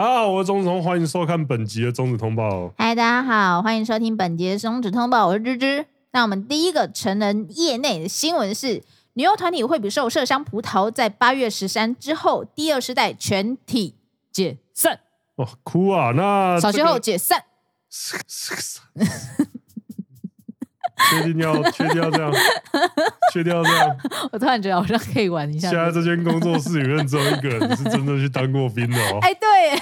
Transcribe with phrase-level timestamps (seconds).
[0.00, 2.72] 大家好，我是钟子通，欢迎收看本集的中子通报。
[2.78, 5.84] 嗨，大家好，欢迎收听本集的中指通报，我是芝芝。
[6.12, 8.82] 那我们第一个成人业内的新闻是，
[9.12, 13.94] 女优团体惠比寿麝香葡萄在八月十三之后，第二世代全体
[14.32, 15.00] 解散。
[15.36, 16.12] 哦，哭啊！
[16.16, 17.44] 那扫学后解散。
[21.08, 22.32] 确定要确定要这样，
[23.32, 23.96] 确定要这样。
[24.32, 25.70] 我突然觉得好像可以玩一下。
[25.70, 29.18] 现在这间工作室里面只有一个人是真的去当过兵的哦。
[29.22, 29.78] 哎，对，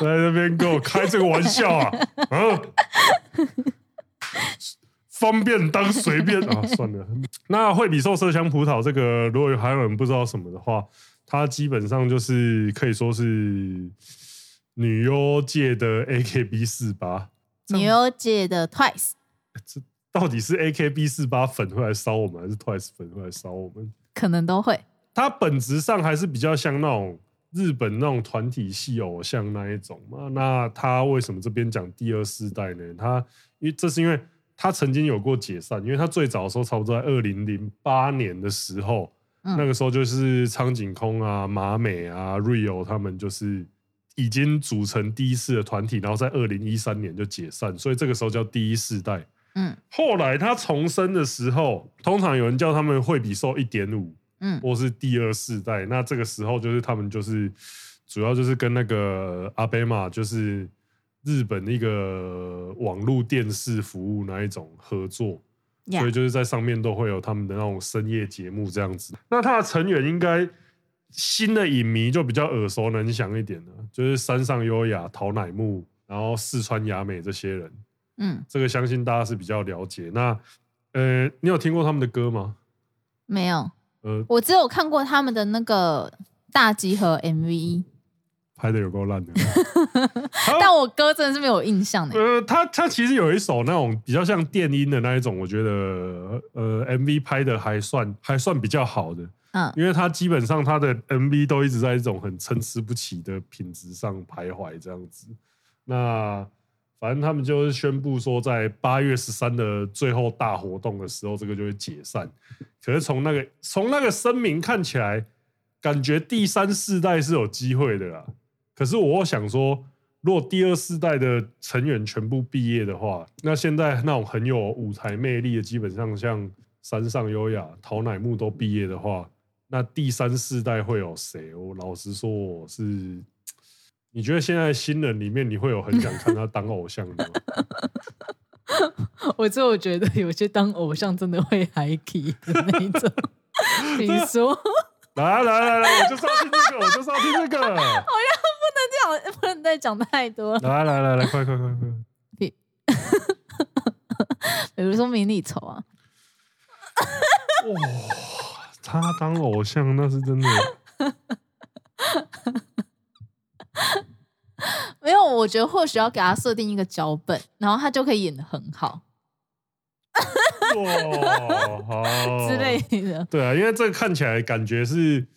[0.00, 1.90] 在这边跟我 开这个玩笑啊！
[2.30, 2.60] 啊，
[5.10, 7.06] 方便当随便啊，算了。
[7.48, 10.84] 那惠比寿麝香葡萄这个，如果还有人不知道什么的话，
[11.26, 13.22] 它基本上就是可以说是
[14.74, 17.28] 女优界的 AKB 四八，
[17.68, 19.12] 女优界的 Twice。
[19.66, 19.80] 这
[20.12, 23.92] 到底是 AKB 四八粉会来烧我们，还是 Twice 粉会来烧我们？
[24.14, 24.78] 可能都会。
[25.14, 27.18] 它本质上还是比较像那种
[27.52, 30.28] 日本那种团体系偶像那一种嘛。
[30.28, 32.94] 那他为什么这边讲第二世代呢？
[32.96, 33.24] 他
[33.58, 34.18] 因为这是因为
[34.56, 39.12] 他曾经有过解散，因为他最早的时候差不多在二零零八年的时候，
[39.42, 43.66] 嗯，那个时候就是苍井空啊、马美啊、Rio 他们就是
[44.14, 49.24] 已经组成第一次的团体，然后在二零一三年就解散，所以这个时候叫第一世代。
[49.60, 55.84] 嗯，后来他重生的时候，通常有人叫他们惠比寿一点五，嗯，或是第二世代。
[55.86, 57.52] 那这个时候就是他们就是
[58.06, 60.68] 主要就是跟那个阿贝玛，就是
[61.24, 65.42] 日本一个网络电视服务那一种合作
[65.90, 69.14] 所以就是在上面都会有他们的那种深夜节目这样子。
[69.28, 70.48] 那他的成员应该
[71.10, 77.72] 新的影迷就比较耳熟能详一点了，就是山上优雅、桃乃木，然后四川雅美这些人。
[78.18, 80.10] 嗯，这个相信大家是比较了解。
[80.12, 80.38] 那，
[80.92, 82.56] 呃，你有听过他们的歌吗？
[83.26, 83.70] 没有。
[84.02, 86.12] 呃，我只有看过他们的那个
[86.52, 87.84] 大集合 MV，
[88.56, 89.32] 拍的有够烂的。
[90.60, 92.18] 但我歌真的是没有印象的。
[92.18, 95.70] 呃，他他其实有一首那种比较像电音的那一种，我觉得
[96.52, 99.28] 呃 MV 拍的还算还算比较好的。
[99.52, 105.28] 嗯，因为他基本上他的 MV 都一直在一种很参差不齐的品质上徘徊这样子。
[105.84, 106.46] 那。
[107.00, 112.28] 反正他们就是宣布说，在八月十三的最后大活动的时候，这个就会解散。
[112.82, 115.24] 可是从那个从那个声明看起来，
[115.80, 118.26] 感觉第三世代是有机会的啦。
[118.74, 119.84] 可是我想说，
[120.22, 126.50] 如果第二世代的成员全部毕业的话，那现在那种很有舞台魅力的，基本上像
[126.82, 129.30] 山上优雅、桃乃木都毕业的话，
[129.68, 131.54] 那第三世代会有谁？
[131.54, 133.22] 我老实说，我是。
[134.18, 137.34] 你觉得现在新人里面，你会有很想看他当偶像的吗？
[139.38, 143.08] 我就我觉得有些当偶像真的会嗨起的那一种，
[143.96, 144.60] 比如说，
[145.14, 147.78] 来来来来，我就是要听这个，我就是要听这个， 好像
[148.58, 150.58] 不能讲，不能再讲太多。
[150.58, 151.88] 来来来来，快快快快，
[152.36, 152.52] 比，
[154.74, 155.84] 比如说迷你丑啊，
[157.68, 157.80] 哇，
[158.82, 160.48] 他当偶像那是真的。
[165.00, 169.02] 没有，我觉得或许要给他设定一个脚本，然后他就可以演的很好，
[172.48, 173.24] 之类的。
[173.26, 175.28] 对啊，因为这个看起来感觉是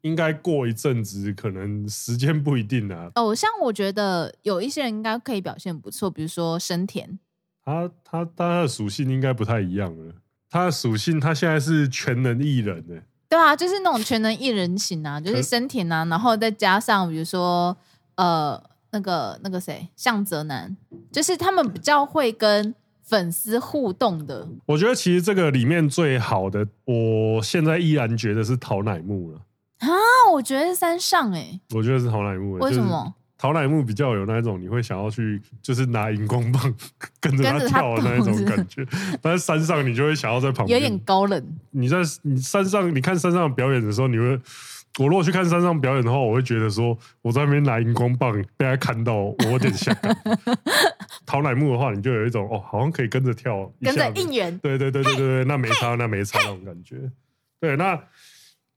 [0.00, 3.10] 应该过一阵子，可能时间不一定啊。
[3.16, 7.18] 偶像，我觉得有一些人应该可以表现不错，比如说生田，
[7.62, 10.14] 他他他的属性应该不太一样了。
[10.48, 13.02] 他的属性，他现在是全能艺人呢。
[13.28, 17.76] 对啊，就是那种全能艺人型啊，就是生田啊，然后再加上比如说。
[18.16, 18.60] 呃，
[18.92, 20.76] 那个那个谁，向泽南，
[21.12, 24.48] 就是他们比较会跟粉丝互动的。
[24.66, 29.40] 我觉得其实这个里面最好的，我现在依然觉得是桃乃木了。
[29.78, 29.88] 啊，
[30.32, 32.54] 我觉得是山上哎、欸，我觉得是桃乃木。
[32.54, 33.14] 为什么？
[33.38, 36.74] 桃乃木比较有那一种你会想要去，就是拿荧光棒
[37.20, 38.86] 跟着他跳的那一种感觉。
[39.22, 41.42] 但是山上你就会想要在旁边，有点高冷。
[41.70, 44.38] 你在你山上，你看山上表演的时候，你会。
[44.98, 49.96] 我如果去看山上表演的话，我会觉得说我在那边拿荧光棒被他看到，我有点吓。
[51.24, 54.58] 陶乃木的话，你就有一种哦，好像可以跟着跳，跟着应援。
[54.58, 56.96] 对对对对对对，那没差，那没差那种感觉。
[57.60, 58.02] 对，那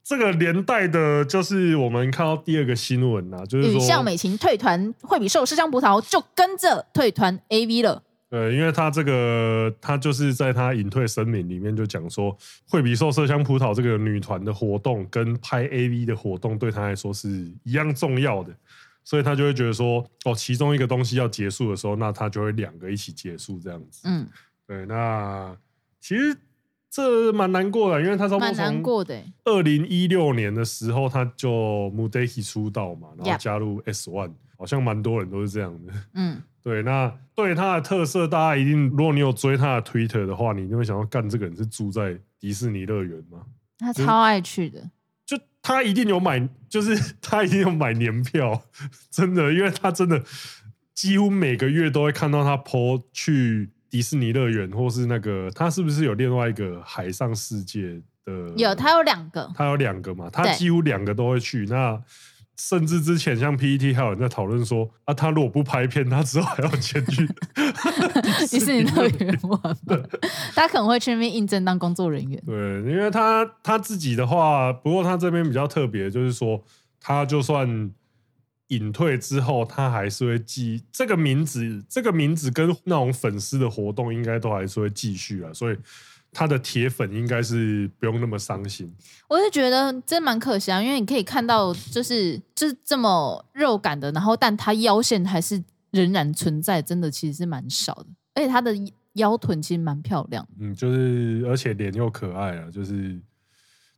[0.04, 8.04] 这个连带的就是我们看到第二个新闻啊，就是说羽象美琴退团，惠比寿麝香葡萄就跟着退团 AV 了。
[8.34, 12.36] 对，因为他这个，他就是在他隐退声明里面就讲说，
[12.68, 17.30] 惠比寿麝香葡萄这个女团的活动跟拍 AV 的活动对他来说是
[17.64, 18.52] 一样重要的，
[19.04, 24.02] 所以他就会觉得说，哦，其中一个东西要结束的时候，那他就会两个一起结束这样子。
[24.06, 24.28] 嗯，
[24.66, 25.56] 对，那
[26.02, 26.36] 其实
[26.90, 29.22] 这蛮难过的，因为他差不多蛮难过的。
[29.44, 34.32] 二零一六年的时候，他就 Mudeki 出道嘛，然后加入 S One，
[34.64, 35.94] 好像蛮多人都是这样的。
[36.14, 36.82] 嗯， 对。
[36.84, 43.42] 那对他的特色，大家一定，如果你有追他的 Twitter 的话，你就会想到，干这个人是住在迪士尼乐园吗？
[43.78, 44.90] 他超爱去的。
[45.26, 48.64] 就他一定有买， 就是他一定有买年票，
[49.12, 50.24] 真的，因为他真的
[50.94, 53.72] 几乎每个月都会看到他 po 去。
[53.94, 58.52] 迪士尼乐园，或是那个，他是不是有另外一个海上世界的？
[58.58, 61.68] 有，他有两个，他有两个嘛，他几乎两个都会去。
[61.70, 62.02] 那
[62.58, 67.28] 甚至之前像 PET 还有人在讨论说，啊，他如果不拍片，他之后还要前去
[68.50, 69.78] 迪士尼乐园玩。
[70.56, 72.42] 他可能会去那边应征当工作人员。
[72.46, 72.56] 对，
[72.92, 76.64] 因为他他自己的话，不过他这边比较特别，就是说
[77.00, 77.92] 他就算。
[78.70, 85.54] 隐退之后，他还是会记这个名字，这个名字跟那种粉丝的活动，应该都还是会继续啊。
[85.54, 85.78] 所以
[86.34, 88.94] 他的铁粉应该是不用那么伤心。
[89.30, 98.08] 我是觉得真蛮可惜啊，因为你可以看到，就是就是这么肉感的，然后但他腰线还是仍然存在，真的其实是蛮少的。
[98.36, 98.76] 而且他的
[99.14, 103.20] 腰臀其实蛮漂亮，嗯，就是而且脸又可爱啊，就是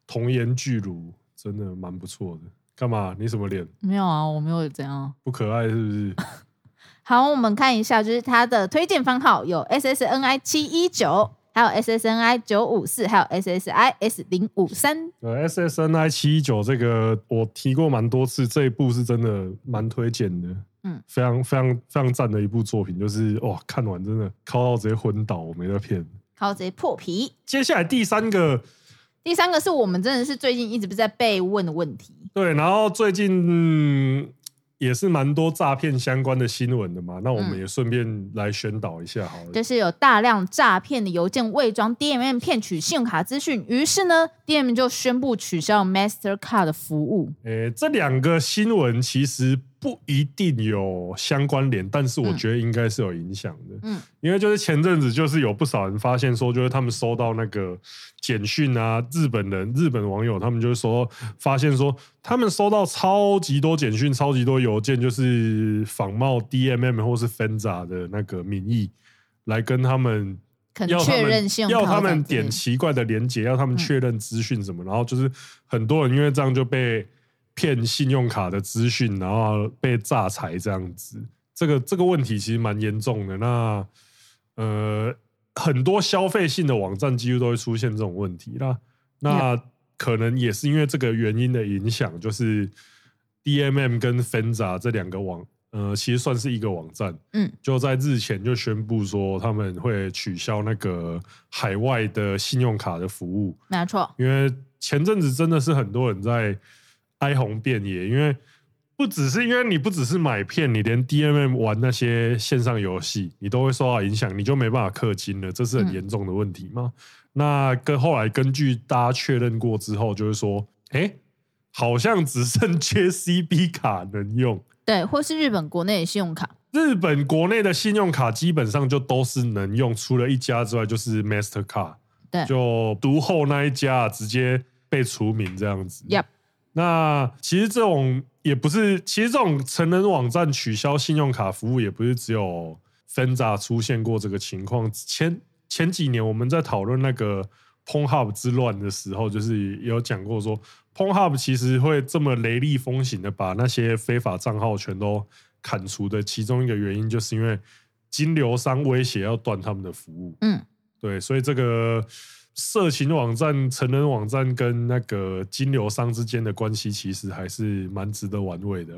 [0.06, 2.52] 童颜巨乳，真的蛮不错的。
[2.76, 3.16] 干嘛？
[3.18, 3.66] 你什么脸？
[3.80, 5.14] 没有啊，我没有怎样。
[5.24, 6.16] 不可爱是不是？
[7.04, 15.10] 好，我们看一下，就是他的推荐番号有 SSNI 七一九，还有 SSNI 九五四，还有 SSI S 零五三。
[15.22, 20.50] 呃，SSNI 七一九这个我提过蛮多次，这一部是真的蛮推荐的，
[20.84, 26.06] 嗯，非常非常非常赞的一部作品，就是哇，看完真的靠到直接昏倒，我没得骗，
[26.38, 27.32] 靠到直接破皮。
[27.46, 28.62] 接下来第三个。
[29.24, 32.14] 第三个是我们真的是最近一直不在被问的问题。
[32.34, 34.30] 对，然后最近、嗯、
[34.78, 39.52] 也是蛮多诈骗相关的新闻的嘛，那我们也顺便来宣导一下好了。
[39.54, 47.32] 就是有大量诈骗的邮件伪装 DMM 骗取信用卡资讯，于是呢，DMM 就宣布取消 Mastercard 的服务。
[47.44, 49.60] 诶，这两个新闻其实。
[49.86, 53.80] 不一定有相关联，但是我觉得应该是有影响的。
[53.84, 57.78] 嗯，因为就是前阵子就是有不少人发现说，就是他们收到那个
[58.20, 68.90] 简讯啊，日本人、日本网友他们就是说发现说，他们收到超级多简讯、超级多邮件，就是仿冒 DMM 或是 Fenza 的那个名义
[69.44, 70.36] 来跟他们
[70.88, 75.32] 要他们要他们点奇怪的连接，要他们确认资讯什么，然后就是
[75.68, 77.08] 很多人因为这样就被。
[77.56, 81.26] 骗信用卡的资讯，然后被诈财这样子，
[81.56, 83.38] 这个这个问题其实蛮严重的。
[83.38, 83.88] 那
[84.56, 85.16] 呃，
[85.56, 88.58] 很多消费性的网站几乎都会出现这种问题。
[88.60, 88.78] 那
[89.20, 89.64] 那
[89.98, 92.70] 可能也是因为这个原因的影响，就是
[93.46, 97.18] DMM 跟 Fenza 这两个网，呃，其实算是一个网站。
[97.32, 101.18] 嗯，就在日前就宣布说他们会取消那个
[101.50, 103.58] 海外的信用卡的服务。
[103.70, 106.60] 没错，因为前阵子真的是很多人在。
[107.20, 108.36] 哀鸿遍野，因为
[108.98, 116.94] 不只是因为你不只是买片，你连 DMM 玩那些线上游戏，你都会受到影响，你就没办法氪金了，这是很严重的问题吗？
[116.96, 117.02] 嗯、
[117.34, 121.20] 那跟后来根据大家确认过之后，就是说，哎、欸，
[121.72, 131.96] 好像只剩 JCB 卡能用，对，或是日本国内的信用卡，日本国内的信用卡基本上就都是能用，除了一家之外，就是 Mastercard，
[132.32, 136.06] 对，就独后那一家直接被除名这样子。
[136.08, 136.24] Yep.
[136.78, 142.78] 那其实这种也不是，其实这种成人网站取消信用卡服务也不是只有
[143.10, 144.92] Fenza 出现过这个情况。
[144.92, 145.40] 前
[145.70, 147.42] 前几年我们在讨论那个
[147.86, 150.60] Pornhub 之乱的时候，就是有讲过说
[150.94, 155.26] Pornhub 其实会这么雷厉风行的把那些非法账号全都
[155.62, 157.58] 砍除的其中一个原因，就是因为
[158.10, 160.36] 金流商威胁要断他们的服务。
[160.42, 160.62] 嗯，
[161.00, 162.06] 对，所以这个。
[162.56, 168.94] 色情网站、成人网站跟那个金流商之间的关系，其实还是蛮值得玩味的。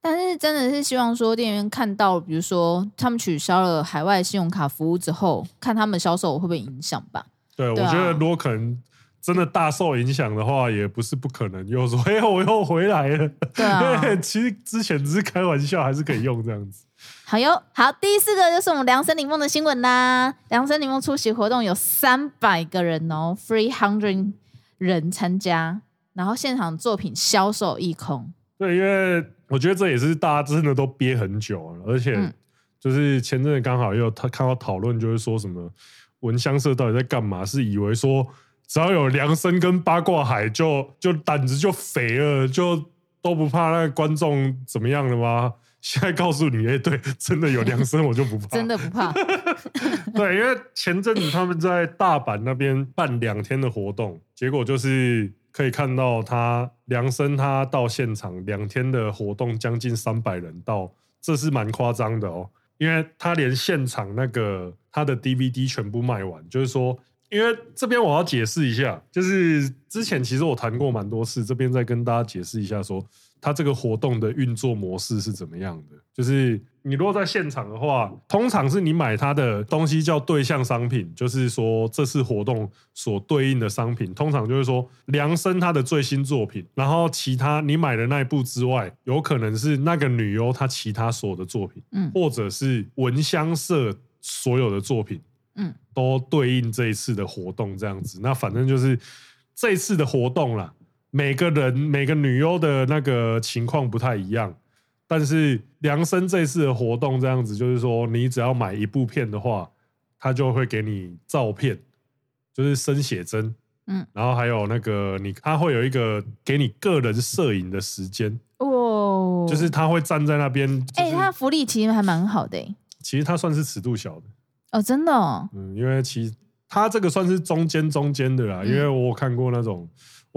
[0.00, 7.26] 但是，真的是希望说，店员看到，比如说他们取消了海外信用卡服务之后，看他们销售会不会影响吧？
[7.54, 8.82] 对，对啊、我觉得如果可能
[9.20, 11.66] 真的大受影响的话，也不是不可能。
[11.68, 13.30] 又说，哎，我又回来了。
[13.54, 16.84] 对啊，其实之前只是开玩笑，还是可以用这样子。
[17.26, 20.34] 好哟，好，第四个就是我们量身柠檬的新闻啦。
[20.50, 24.32] 量身柠檬出席活动有三百个人哦，three hundred
[24.78, 25.80] 人参加，
[26.12, 28.32] 然后现场作品销售一空。
[28.58, 32.32] 对，因为我觉得这也是大家真的都憋很久了，而且
[32.78, 35.70] 就是前阵子刚好又他看到讨论，就是说什么
[36.20, 37.44] 闻香社到底在干嘛？
[37.44, 38.26] 是以为说
[38.66, 42.84] 只要有凉森跟八卦海就就胆子就肥了，就
[43.22, 45.54] 都不怕那个观众怎么样了吗？
[45.84, 49.12] 现在告诉你，哎，对， 真的有量身，我就不怕，真的不怕。
[50.14, 62.48] 对，因为前阵子他们在大阪那边办两天的活动，结果就是可以看到他量身，他到现场两天的活动将近三百人到，这是蛮夸张的哦，
[62.78, 66.98] 因为他连现场那个他的 DVD 全部卖完，就是说。
[67.30, 73.06] 因为这边我要解释一下，就是之前其实我谈过蛮多次，这边再跟大家解释一下说，说
[73.44, 75.96] 它这个活动的运作模式是怎么样的。
[76.14, 95.20] 就是你如果在现场的话，通常是你买它的东西叫对象商品，就是说这次活动所对应的商品，通常就是说量身它的最新作品，然后其他你买的那一部之外，有可能是那个女优她其他所有的作品，嗯，或者是闻香社所有的作品。
[95.56, 98.98] 嗯，都对应这一次的活动这样子，那反正就是
[99.54, 100.74] 这一次的活动啦。
[101.14, 104.52] 每个人每个女优的那个情况不太一样，
[105.06, 109.70] 但是量身这次的活动这样子，就是说你只要买一部片的话，
[110.18, 111.78] 他就会给你照片，
[112.52, 113.54] 就是生写真，
[113.86, 118.40] 嗯，然后还有那个你他会有一个给你个人摄影的时间。
[118.58, 124.22] 哦，就是他会站在那边，哎，他福利其实还蛮好的，欸，其实他算是尺度小的。
[124.72, 126.34] 哦，真的哦，嗯，因为其实
[126.68, 129.88] 他这个算是中间中间的啦，嗯、因为我看过那种，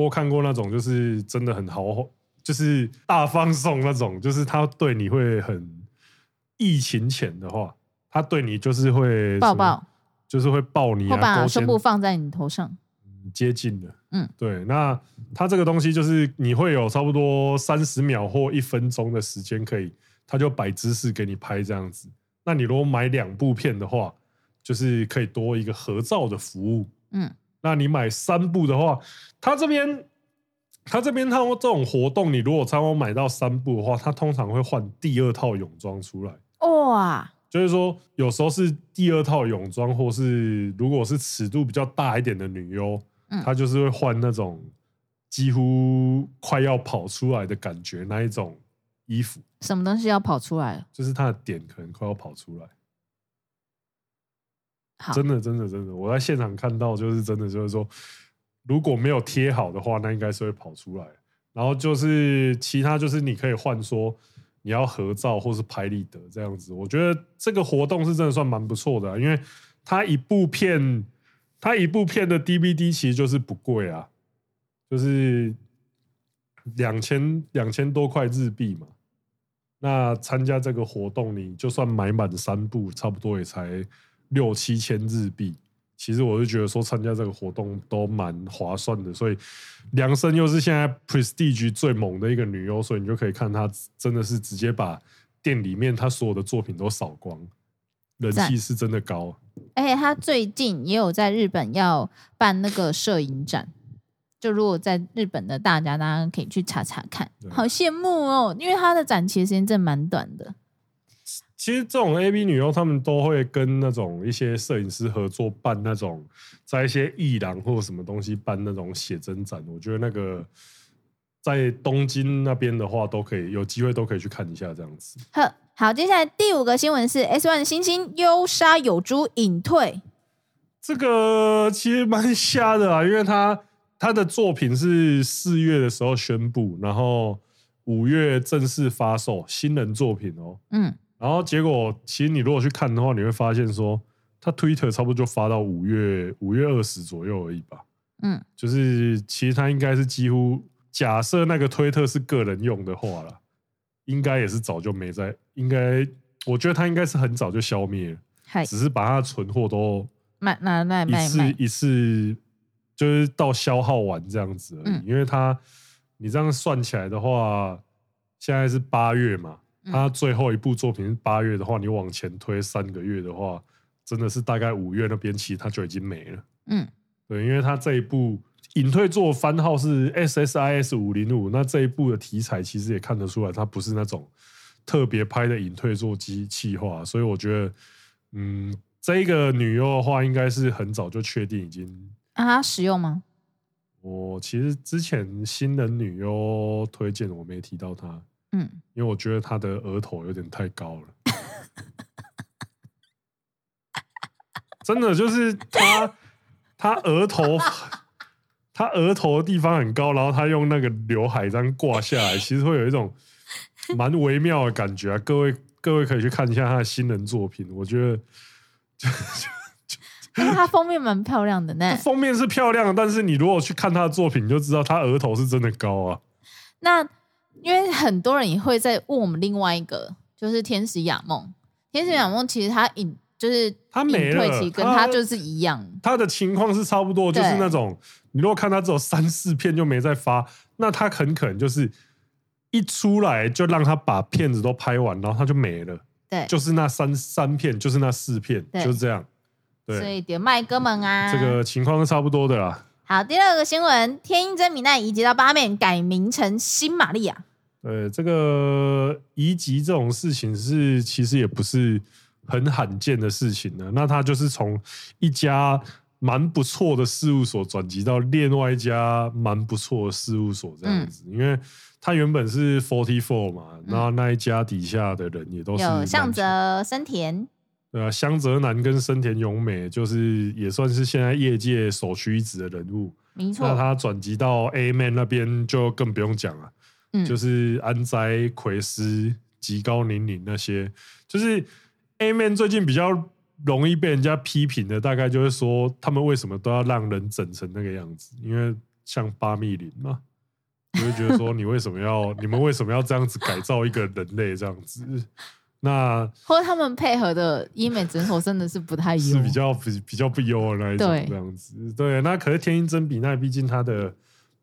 [0.04, 2.08] 我看过那种，就是真的很豪，
[2.44, 5.84] 就是大放送那种，就是他对你会很
[6.58, 7.76] 疫情前的话，
[8.10, 9.84] 他对你就是会抱抱，
[10.28, 12.78] 就是会抱你、啊，我把胸部放在你头上，
[13.34, 15.00] 接近的，嗯，对，那
[15.34, 19.92] 他这个东西就是你会有差不多三十秒或一分钟的时间可以，
[20.28, 22.08] 他就摆姿势给你拍这样子。
[22.46, 24.14] 那你如果买两部片的话，
[24.64, 27.30] 就是可以多一个合照的服务，嗯，
[27.62, 29.00] 那你买三部的话，
[29.42, 30.06] 他这边
[30.86, 44.64] 他这边他这种活动，你如果差不多买到三部的话，他通常会换第二套泳装出来，哇，就是说有时候是第二套泳装，或是如果是尺度比较大一点的女优，嗯，他就是会换那种
[45.30, 48.58] 几乎快要跑出来的感觉那一种
[49.08, 49.42] 衣服。
[49.62, 50.86] 什么东西要跑出来？
[50.94, 52.68] 就是她的点可能快要跑出来。
[55.14, 57.88] 真的，真的，真的，我在现场看到，就是真的，就是说，
[58.64, 61.08] 如果没有贴好的话，那应该是会跑出来。
[61.54, 64.16] 然后就是其他，就是你可以换说
[64.64, 66.74] 你要合照或是拍立得这样子。
[66.74, 69.40] 我觉得这个活动是真的算蛮不错的，因为
[69.86, 71.06] 它一部片，
[71.62, 74.10] 它一部片的 DVD 其实就是不贵啊，
[74.90, 75.54] 就是
[76.76, 78.88] 两千两千多块日币嘛。
[79.80, 83.86] 那参加这个活动，你就算买满三部，差不多也才。
[84.30, 85.56] 六七千日币，
[85.96, 89.38] 其实我就觉得说参加这个活动都蛮划算的，所以
[89.92, 95.02] 梁生又是现在 Prestige 最猛的一个女优，所以你就可以看她真的是直接把
[95.42, 97.40] 店里面她所有的作品都扫光，
[98.18, 99.38] 人气是真的高。
[99.74, 103.70] 而且她最近也有在日本要办那个摄影展，
[104.40, 110.54] 就如果在日本的大家，大家可以去查查看，好羡慕哦，因为她的展期时间真的蛮短的。
[111.58, 116.24] 其实这种 A B 女优，他们都会跟那种一些摄影师合作办那种，
[116.64, 119.66] 在一些艺廊或者什么东西办那种写真展。
[119.68, 120.46] 我觉得那个
[121.42, 125.18] 在东京那边的话，都可以有机会都可以去看一下这样子。
[125.32, 130.02] 好，好，接下来第五个新闻是 S1 新星优沙有珠隐退。
[130.80, 133.62] 这个其实蛮瞎的啊，因为他
[133.98, 137.40] 他的作品是四月的时候宣布，然后
[137.86, 140.60] 五月正式发售新人作品哦。
[140.70, 140.94] 嗯。
[141.20, 144.00] 然后结果，其实你如果去看的话，你会发现说，
[144.40, 147.84] 他 Twitter 差不多就发到五月五月二十左右而已吧。
[148.22, 153.40] 嗯，就是其实他应该是几乎假设那个推特是个人用的话啦，
[154.06, 155.36] 应该也是早就没在。
[155.56, 156.08] 应该
[156.46, 160.08] 我觉得他应该是很早就消灭了，只是把他的存货都
[160.40, 162.38] 卖卖卖卖，一次一次
[162.96, 164.96] 就是到消耗完这样子而已。
[164.96, 165.58] 嗯，因为他
[166.18, 167.80] 你这样算起来的话，
[168.38, 169.58] 现在是八月嘛。
[169.92, 173.62] 他最后一部作品是八月的话，你往前推三个月的话，
[174.06, 176.44] 真的是大概五月那边其实他就已经没了。
[176.68, 176.88] 嗯，
[177.28, 178.42] 对，因为他这一部
[178.74, 184.30] 隐退作番号是 SSIS 五零五，那这一部的题材其实也看得出来，它不是那种
[184.86, 187.74] 特别拍的隐退作机器化，所以我觉得，
[188.34, 193.24] 嗯，这个女优的话，应该是很早就确定已经啊，他使用吗？
[194.02, 198.22] 我其实之前新人女优推荐我没提到她。
[198.52, 201.02] 嗯，因为我觉得他的额头有点太高了，
[204.86, 206.14] 真的就是他，
[206.78, 207.58] 他额头，
[208.74, 213.14] 他额头的地方很高，然后他用那个刘海这样挂下来，其实会有一种
[213.98, 215.18] 蛮微妙的感觉啊。
[215.20, 218.18] 各位各位可以去看一下他的新人作品，我觉得
[218.98, 219.10] 就
[220.38, 221.98] 因为他封面蛮漂亮的呢。
[221.98, 226.22] 封面是漂亮的，但是你如果去看他的作品，你就知道他额头是真的高啊。
[226.80, 227.04] 那
[227.62, 231.54] 因为很多人也会在问我们另外一个，就是天使亚梦。
[231.92, 235.86] 天使亚梦其实他隐就是他没了，跟他就是一样。
[236.02, 237.98] 他，他的情况是差不多，就是那种
[238.32, 240.46] 你如果看他只有三四片就没再发，
[240.78, 241.92] 那他很可能就是
[242.72, 245.98] 一出来就让他把片子都拍完，然后他就没了。
[246.30, 249.26] 对，就是那三三片，就是那四片，就是这样。
[249.86, 252.86] 对，所以点麦哥们啊，这个情况是差不多的啦。
[253.04, 257.46] 好，第二个新闻，天音真米奈移籍到八面，改名成新玛利亚。
[257.82, 262.02] 对，这个移籍这种事情是其实也不是
[262.46, 263.92] 很罕见的事情呢。
[263.94, 264.80] 那他就是从
[265.20, 265.80] 一家
[266.20, 271.58] 蛮不错的事务所转籍到另外一家蛮不错的事务所这样子，嗯、因为
[272.02, 277.48] 他原本是 Forty Four 嘛，然后那一家底下的人也都是有向泽森田。
[277.90, 283.14] 对啊，香泽南跟森田勇美就是也算是现在业界首屈一指的人物。
[283.34, 286.70] 没错，那他转籍到 A Man 那边就更不用讲了。
[287.24, 290.92] 嗯，就是安斋奎斯、极高宁宁那些，
[291.28, 291.64] 就是
[292.20, 293.30] A Man 最近比较
[293.66, 298.36] 容易被人家批评的，大概就是说他们为什么都要让人整成那个样子？
[298.44, 300.20] 因为像八密林嘛，
[300.94, 305.06] 我就会觉得说你为什么要你们为什么要这样子改造一个人类这样子？
[305.80, 311.94] 那或者他们配合的医美诊所真的是不太优，是比较比比较不优的那一种这样子。
[311.94, 314.12] 对，那可是天音真比奈，毕竟他的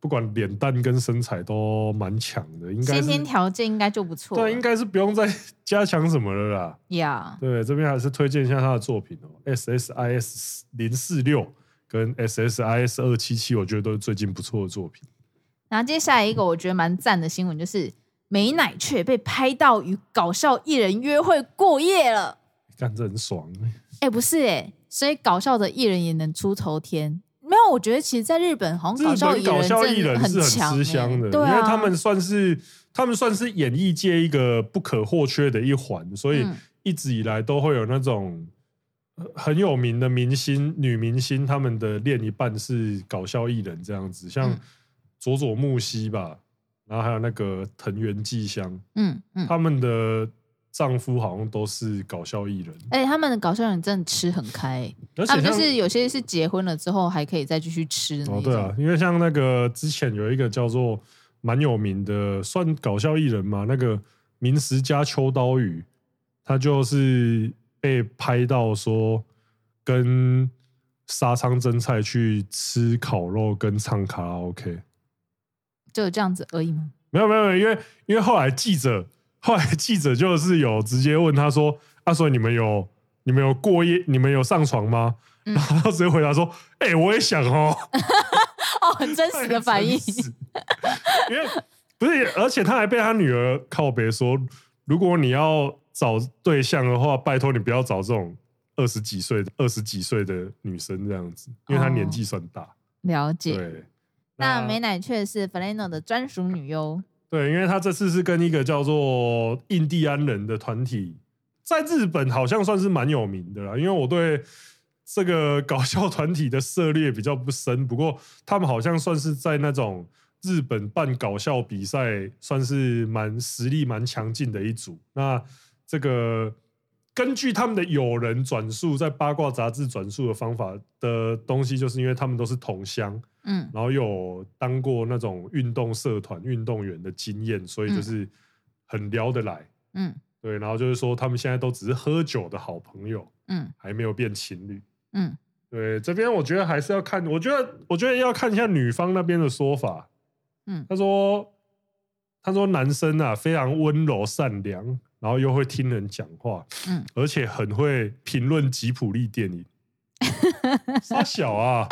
[0.05, 4.37] 不管脸蛋跟身材都蛮强的，应该先天条件应该就不错。
[4.37, 5.27] 对，应该是不用再
[5.65, 6.79] 加强什么了啦。
[6.89, 11.51] 呀，对，这边还是推荐一下他的作品哦，SSIS 零四六
[11.89, 15.09] 跟 SSIS 二七七，我觉得都是最近不错的作品。
[15.71, 17.91] 然后接下来一个我觉得蛮赞的新闻就是。
[18.29, 22.39] 美乃雀被拍到与搞笑艺人约会过夜了，
[22.77, 23.71] 干这很爽哎、
[24.01, 24.11] 欸！
[24.11, 27.21] 不是哎、欸，所以搞笑的艺人也能出头天？
[27.75, 29.07] 我觉得其实，在日本好像
[29.43, 32.59] 搞笑艺人是很吃香的，因为他们算是
[32.93, 36.47] 他们算是演艺界一个不可或缺的一环，所以
[36.85, 38.47] 一直以来都会有那种
[39.35, 44.57] 很有名的明星、女明星，他们的另一半是搞笑艺人这样子，像
[45.19, 46.39] 佐佐木希吧。
[46.87, 50.29] 然后还有那个藤原纪香，嗯嗯，他们的
[50.75, 52.75] 丈夫好像都是搞笑艺人。
[52.91, 58.25] 哎、欸，他们的搞笑艺人真的吃很开，而且就是有些是结婚了之后还可以再继续吃。
[58.29, 61.01] 哦，对啊，因为像那个之前有一个叫做
[61.43, 64.01] 蛮有名的，算搞笑艺人嘛，那个
[64.41, 65.85] 明石家秋刀鱼，
[66.45, 69.23] 他就是被拍到说
[69.85, 70.51] 跟
[71.07, 74.81] 沙仓真菜去吃烤肉跟唱卡拉 OK。
[75.93, 76.91] 就有这样子而已吗？
[77.11, 79.07] 没有没有，因为因为后来记者
[79.45, 82.89] 后来记者就是有直接问他说：“啊，所以你们有
[83.25, 87.77] 你们有过夜，你们有上床吗？”嗯、然后他直接回答说：“哎、欸，我也想哦。
[88.81, 89.99] ”哦，很真实的反应。
[91.29, 91.47] 因为
[91.99, 94.41] 不是，而且他还被他女儿靠北说
[94.87, 98.35] ：“如果你要找对象的话，拜托你不要找这种
[98.77, 102.63] 二十几岁、二十几岁的女生这样子，因为她年纪算大。
[102.63, 102.69] 哦”
[103.03, 103.57] 了解。
[103.59, 103.85] 对。
[104.37, 107.03] 那美乃雀是 Flannel 的专属女优，
[107.35, 111.17] 对，因为他这次是跟一个叫做印第安人的团体，
[111.65, 113.77] 在日本好像算是蛮有名的啦。
[113.77, 114.41] 因为我对
[115.05, 120.09] 这个搞笑团体的涉猎比较不深，不过他们好像算是在那种
[120.45, 124.97] 日本办搞笑比赛，算是蛮实力蛮强劲的一组。
[125.15, 125.43] 那
[125.85, 126.55] 这个
[127.15, 133.23] 根据他们的友人转述，在八卦杂志转述的方法的东西，就是因为他们都是同乡。
[133.45, 138.29] 嗯，然后有当过那种运动社团运动员的经验，所以就是
[138.87, 139.65] 很聊得来。
[139.93, 144.83] 嗯，对，然后就是说他们现在都只是喝酒的好朋友，嗯，还没有变情侣。
[145.13, 145.37] 嗯，
[145.71, 150.09] 对，这边我觉得还是要看，我觉得我觉得要看一下女方那边的说法。
[150.67, 151.53] 嗯，他说
[152.43, 159.65] 他说男生啊非常温柔善良，然后又会听人讲话，嗯，而且很会评论吉普力电影。
[161.03, 161.89] 傻小啊！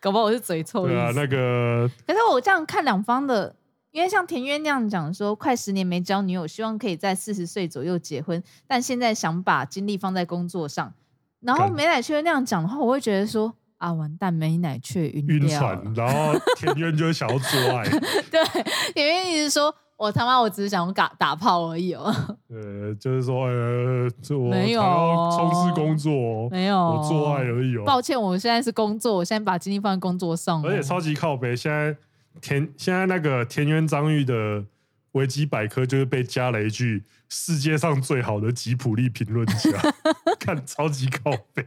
[0.00, 0.88] 搞不好我是嘴臭。
[0.88, 1.88] 对啊，那个。
[2.04, 3.54] 可是我这样看两方的，
[3.92, 10.92] 因为像田渊那样讲说，快十年没交女友，希望可以在四十岁左右结婚，但现在想把精力放在工作上。
[11.38, 17.88] 然后美乃雀那样讲的话，我会觉得说啊，完蛋，美乃雀晕晕船，然后田渊就会想要做爱。
[18.28, 18.44] 对，
[18.92, 19.72] 田渊一直说。
[20.02, 22.12] 我他妈，我只是想打打炮而已哦。
[22.50, 24.82] 呃，就是说，呃，我没有
[25.30, 27.84] 从事工作，没有，我做爱而已哦。
[27.86, 30.60] 抱歉，我现在是工作，我现在把精力放在工作上。
[30.64, 31.96] 而且超级靠北，现在
[32.40, 34.64] 田现在那个田园张裕的
[35.12, 39.70] 维基百科就是被加了一句“世界上最好的吉普力评论家”，
[40.40, 41.64] 看超级靠北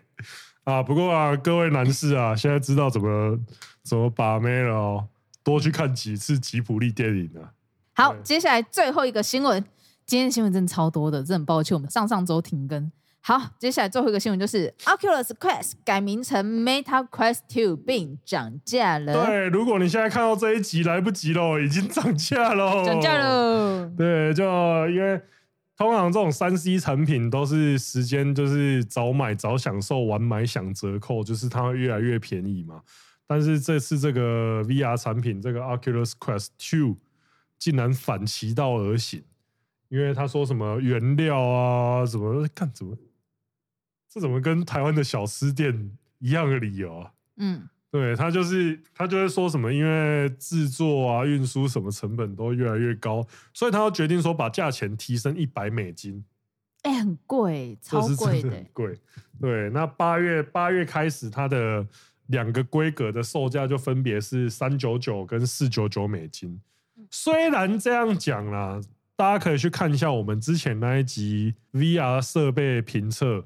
[0.65, 0.83] 啊！
[0.83, 3.39] 不过啊，各位男士啊，现在知道怎么
[3.81, 5.07] 怎么把妹了哦，
[5.41, 7.55] 多去看几次吉普力电影啊。
[7.97, 9.63] 好，接下来最后一个新闻，
[10.05, 12.91] 今天新闻真的超多的，真的很抱歉，我们上上周停更。
[13.21, 19.25] 好，接下来最后一个新闻就是 Oculus Quest 改名成 Meta Quest Two 并涨价了。
[19.25, 22.85] 对，如果你现在看到这一集，来不及了，已经涨价了。
[22.85, 23.89] 涨价了。
[23.97, 24.43] 对，就
[24.89, 25.19] 因为
[25.77, 32.81] 通常这种三 C 产品都是时间就是早买早享受，晚买享折扣，就是它会越来越便宜嘛。
[33.25, 36.97] 但是这次这个 VR 产品，这个 Oculus Quest Two
[37.57, 39.23] 竟然反其道而行，
[39.89, 42.97] 因为他说什么原料啊，什么看怎么。
[44.07, 47.11] 这怎么跟台湾的小吃店一样的理由啊？
[47.35, 56.23] 嗯，对，他就是他就会说什么，因为制作啊、运输什么成本都越来越高，所以他要决定说把价钱提升一百美金。
[56.83, 58.97] 哎、欸，很贵，超贵的，很贵。
[59.41, 61.85] 对，那八月八月开始，它的
[62.27, 66.61] 两个规格的售价就分别是三九九跟四九九美金。
[67.09, 68.79] 虽然这样讲啦，
[69.15, 73.45] 大家可以去看一下我们之前那一集 VR 设备评测。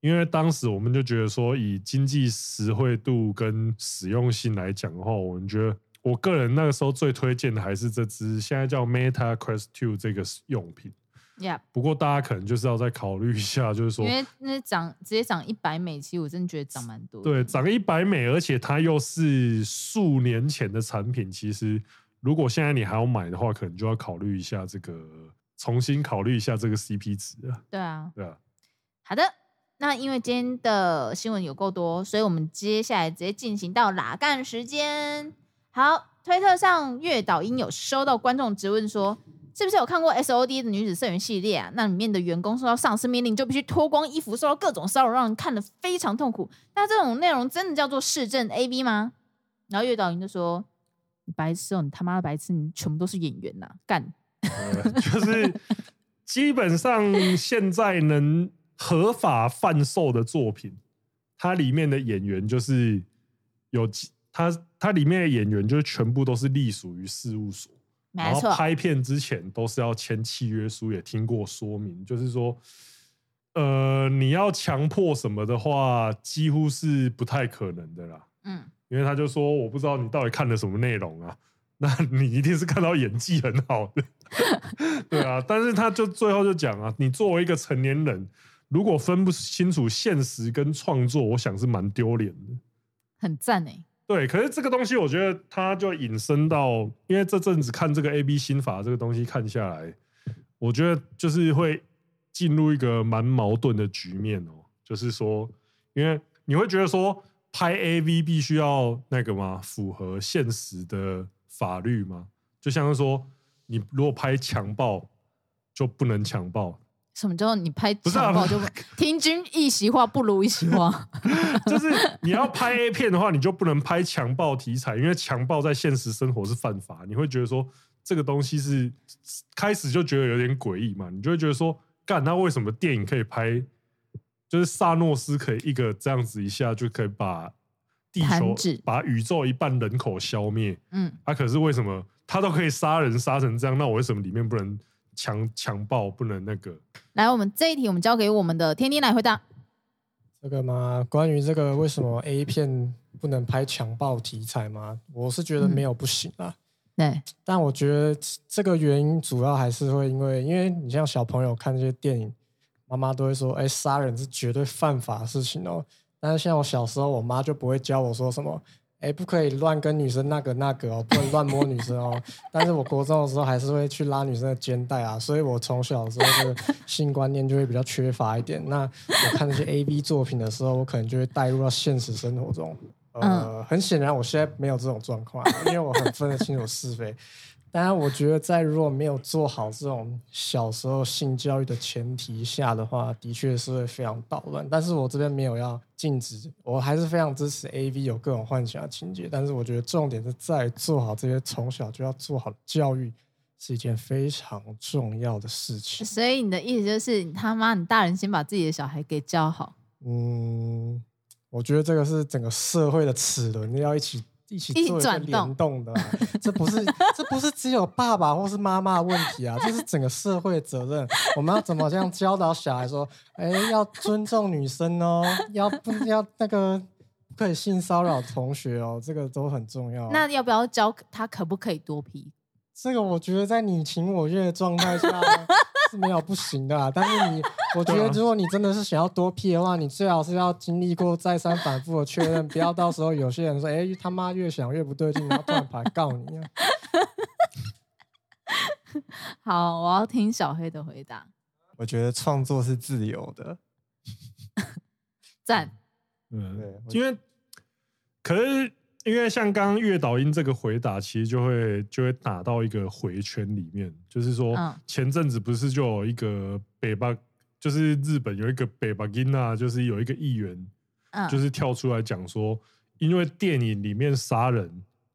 [0.00, 10.92] 因为当时我们就觉得说，以经济实惠度跟实用性来讲的话，我们觉得我个人那个时候最推荐的还是这支现在叫 Meta Quest Two 这个用品。
[11.38, 11.60] Yeah.
[11.70, 17.22] 不过大家可能就是要再考虑一下，就是说，因为那涨直接涨一百美，其实我真的觉得涨蛮多。
[17.22, 21.80] 对，涨一百美，而且它又是数年前的产品，其实
[22.22, 24.92] 如果现在你还要买的话，可能就要考虑一下这个，
[25.58, 27.60] 重新考虑一下这个 CP 值啊。
[27.68, 28.38] 对啊，对啊。
[29.02, 29.22] 好的。
[29.78, 35.32] 那因为今天的新闻有够多，所以我们接下来直接进行到拉干时间。
[35.72, 39.18] 好，推特上月岛英有收到观众质问说，
[39.52, 41.72] 是不是有看过 SOD 的女子社员系列啊？
[41.74, 46.48] 那里面的员工受到上司命令就必须脱光衣服，受到各种骚扰，让人看得非常痛苦。
[46.76, 49.14] 那这种内容真的叫做市政 AV 吗？
[49.68, 50.64] 然后月岛英就说
[51.24, 54.12] ：“你白痴哦，你他妈的白痴，你全部都是演员呐、啊，干。
[54.40, 55.54] 呃”就是
[56.24, 58.50] 基本上现在能。
[58.74, 60.76] 合法贩售的作品，
[61.38, 63.00] 它里面的演员就是
[63.70, 63.88] 有
[64.32, 67.70] 它，它里面的演员就是全部都是隶属于事务所。
[68.10, 72.58] 然后拍片之前都是要签契约书，也听过说明，就是说，
[73.54, 78.26] 呃，你要强迫什么的话，几乎是不太可能的啦。
[78.42, 81.34] 嗯，因为他就说，我不知道你到底看了什么内容啊，
[81.78, 84.04] 那你一定是看到演技很好的，
[85.08, 85.42] 对啊。
[85.48, 88.28] 但是他就最后就讲啊，你作为一个成年人。
[88.68, 92.56] 如果分不清楚现实跟创作，我想是蛮丢脸的。
[93.18, 99.94] 很赞哎，对，可是这个东西，我觉得它就引申到，因为这阵子看这个 A B 心法这个东西看下来，
[100.58, 101.82] 我觉得就是会
[102.32, 104.64] 进入一个蛮矛盾的局面哦。
[104.82, 105.50] 就是说，
[105.92, 109.60] 因为你会觉得说拍 A V 必须要那个吗？
[109.62, 112.28] 符合现实的法律吗？
[112.60, 113.26] 就像是说，
[113.66, 115.08] 你如果拍强暴，
[115.74, 116.80] 就不能强暴。
[117.14, 121.10] 什么叫你拍强暴就不 听君一席话不如一席话？
[121.66, 121.90] 就是
[122.22, 127.04] 你要拍 A 片的话，你就不能拍强暴题材，因为强暴在现实生活是犯法。
[127.06, 127.68] 你会觉得说
[128.02, 128.90] 这个东西是
[129.54, 131.10] 开始就觉得有点诡异嘛？
[131.10, 133.62] 你就会觉得说，干，那为什么电影可以拍？
[134.52, 137.50] 就是萨诺斯可以一个这样子一下就可以把
[138.12, 140.78] 地球、把宇宙一半人口消灭？
[140.90, 143.78] 嗯，啊，可是为什么他都可以杀人杀成这样？
[143.78, 144.78] 那我为什么里面不能？
[145.14, 146.74] 强强暴不能那个。
[147.12, 149.38] 来，我们这一题我们交给我们的天天来回答。
[150.40, 151.06] 这个吗？
[151.06, 154.98] 关于这个为什么 A 片不能拍强暴题材吗？
[155.12, 156.56] 我是觉得没有不行啊。
[156.96, 162.34] 嗯、对，但我觉得这个原因主要还是会因为，因为你像小朋友看这些电影，
[162.92, 165.82] 妈妈都会说：“哎，杀人是绝对犯法的事情哦。”
[166.20, 168.60] 但是像我小时候，我妈就不会教我说什么。
[169.00, 172.22] 哎，不可以乱跟女生那个那个哦，不能乱摸女生哦。
[172.52, 178.62] 但是我国中的时候还是会去拉女生的肩带啊，所以我从小的时候这个性观念就会比较缺乏一点。
[178.68, 182.76] 那我看那些 A B 作品的时候，我可能就会带入到现实生活中。
[183.14, 187.16] 呃，很显然我现在没有这种状况，因为我很分得清楚是非。
[187.72, 194.68] 当然，我觉得在如果没有做好这种小时候性教育的前提下的话，的确是会非常捣乱。
[194.68, 199.26] 但是我这边没有要禁止，我还是非常支持 AV 有各种幻想的情节。
[199.32, 203.10] 但是我觉得重点是在做好这些从小就要做好的教育，
[203.58, 206.04] 是一件非常重要的事情。
[206.04, 209.76] 所以你的意思就是，你他妈，你大人先把自己的小孩给教好。
[210.04, 211.02] 嗯，
[211.48, 214.22] 我觉得这个是整个社会的齿轮要一起。
[214.52, 216.10] 一起做一个联动的、啊，
[216.40, 216.84] 这不是
[217.16, 221.08] 这不是只有爸爸或是妈妈的问题啊，这是整个社会的责任。
[221.36, 226.80] 我们要怎么这样教导小孩说，哎，要尊重女生哦，要不要那个
[227.34, 230.10] 不可以性骚扰同学哦，这个都很重要、啊。
[230.12, 232.30] 那要不要教他可不可以多批
[232.74, 235.08] 这个我觉得在你情我愿的状态下
[235.92, 237.42] 是没有不行的、啊，但是你，
[237.76, 246.48] 我觉得如果你真的是想要多 P 的话，你最好是要经历过再三反复的确认，不要到时候有些人说，哎，他妈越想越不对劲，然后突然跑来告你、啊。
[249.44, 251.26] 好，我要听小黑的回答。
[251.76, 253.58] 我觉得创作是自由的，
[255.44, 255.76] 赞。
[256.30, 257.18] 嗯，对，因为
[258.22, 258.72] 可是。
[259.04, 267.16] 因为像刚刚月岛音这个回答，其实就会就会打到一个回圈里面，就是说前阵子不是就有一个北巴，
[267.58, 270.66] 就是日本有一个北巴金娜，就是有一个议员，
[271.28, 272.60] 就是跳出来讲说，
[272.98, 274.70] 因为电影里面杀人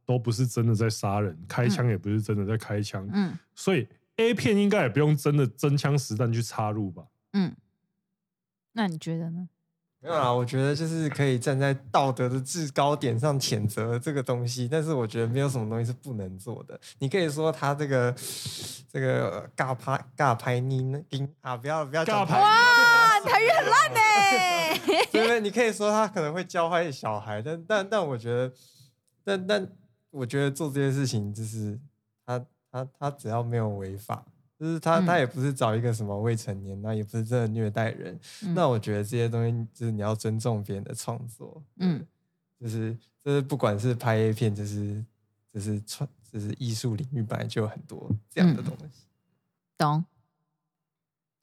[0.06, 7.08] 都不是真的在杀人，开枪也不是真的在开枪，嗯，所以 A 片应该也不用真的真枪实弹去插入吧？
[7.34, 7.56] 嗯，
[8.74, 9.48] 那你觉得呢？
[10.08, 16.80] 没有啦，我觉得就是可以站在道德的制高点上谴责这个东西，但是我觉得没有什么东西是不能做的。
[17.00, 18.16] 你可以说他这个
[18.90, 21.04] 这个尬拍尬拍你那
[21.42, 24.00] 啊，不要不要尬拍哇，台语很烂呢。
[25.12, 25.42] 对不对？
[25.42, 28.54] 你可以说他可能会教坏小孩，但但但我觉得，
[29.26, 29.70] 但但
[30.12, 31.78] 我觉得做这些事情就是
[32.26, 34.24] 他他他只要没有违法。
[34.60, 38.20] 就是他，他也不是找一个什么未成年，那、嗯、也不是真的虐待人。
[38.44, 41.62] 嗯、那我觉得这些东西就是你要尊重别人的创作。
[41.78, 42.06] 嗯，
[42.60, 45.06] 就是就是不管是拍 A 片，就是
[45.54, 49.04] 就是创，就是艺术领域本来就有很多这样的东西。
[49.04, 50.06] 嗯、懂。